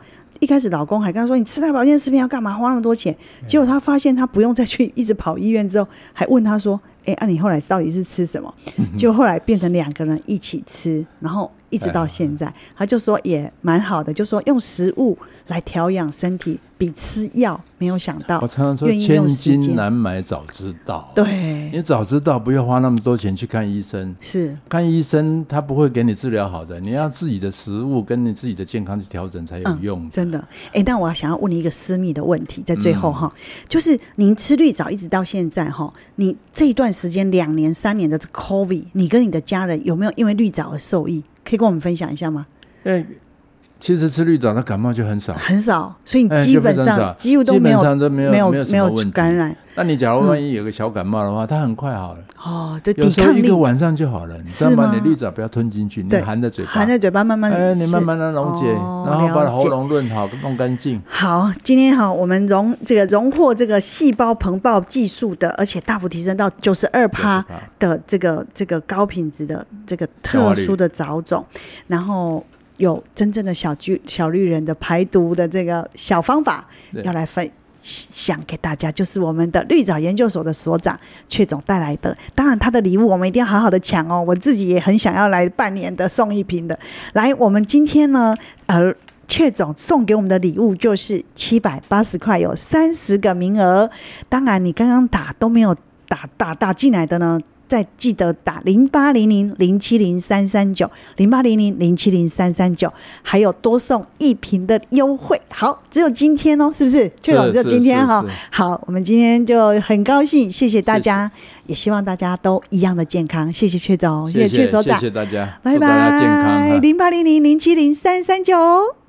[0.45, 2.53] 一开始老公还跟他说：“你吃那保健食品要干嘛？
[2.53, 3.17] 花那么多钱？”
[3.49, 8.55] 结果他发现他不用再去一直跑医院，之后还问他说：“哎、欸，那、啊、你后来到底是吃什么？”
[8.99, 15.17] 就后来变成两个人一起吃，然后一直到现在，他就说也蛮好的，就说用食物
[15.47, 16.61] 来调养身体。
[16.77, 21.09] 比吃药没有想到，我常常说千金难买早知道。
[21.15, 24.15] 对，你早知道不要花那么多钱去看医生。
[24.21, 26.79] 是看医生，他不会给你治疗好的。
[26.81, 30.11] 你要自己的食物跟你自己的健康去调整才有用、嗯。
[30.11, 33.39] 真的，哎、欸，但我想要问你一个私密的问题，在最后哈、嗯，
[33.69, 41.23] 就是您吃绿藻一直到现在哈，你这一段时间两年三年的 COVID，你跟你的家人有没有因为绿藻而受益？
[41.45, 42.47] 可以跟我们分享一下吗？
[42.83, 43.07] 欸
[43.81, 49.55] 其实吃绿藻，它感冒就很少，很少，所以你基本上、欸、几乎都没有，基本上都没有，没有，没有感染。
[49.75, 52.21] 那你假如万一有个小感冒的话，嗯、它很快好了。
[52.43, 54.39] 哦，对，有时候一个晚上就好了。
[54.39, 54.91] 你知道吗？
[54.95, 61.03] 你绿藻不要吞进去，你含在嘴巴，含在嘴巴慢慢，哎，你慢慢的溶解，哦、然后把喉咙润好，弄干净。
[61.07, 67.45] 好，今天好，我们荣这个荣获这个细胞膨爆技术的，而且大幅提升到九十二趴
[67.79, 71.45] 的这个这个高品质的这个特殊的藻种，
[71.89, 72.43] 然后。
[72.79, 76.67] 有真正的小绿小绿人的排毒的这个小方法，
[77.05, 77.49] 要来分
[77.83, 80.99] 享给大家，就是我们的绿藻研究所的所长
[81.29, 82.17] 阙总带来的。
[82.35, 84.25] 当然，他的礼物我们一定要好好的抢哦。
[84.27, 86.79] 我自己也很想要来半年的送一瓶的。
[87.13, 88.35] 来，我们今天呢，
[88.67, 88.95] 呃，
[89.29, 93.91] 阙总送给我们的礼物就是七百八十块，有三十个名额。
[94.29, 95.77] 当然，你刚刚打都没有
[96.09, 97.39] 打打打进来的呢。
[97.67, 102.93] 再记得打零八零零零七零三三九零八零零零七零三三九，
[103.23, 105.41] 还有多送一瓶的优惠。
[105.53, 107.09] 好，只有今天哦，是不是？
[107.23, 108.25] 阙总，只有今天哈。
[108.51, 111.31] 好，我们今天就很高兴，谢谢大家，
[111.67, 113.53] 也希望大家都一样的健康。
[113.53, 116.79] 谢谢阙总，谢谢阙所长，谢谢大家，拜拜。
[116.81, 119.04] 零八零零零七零三三九。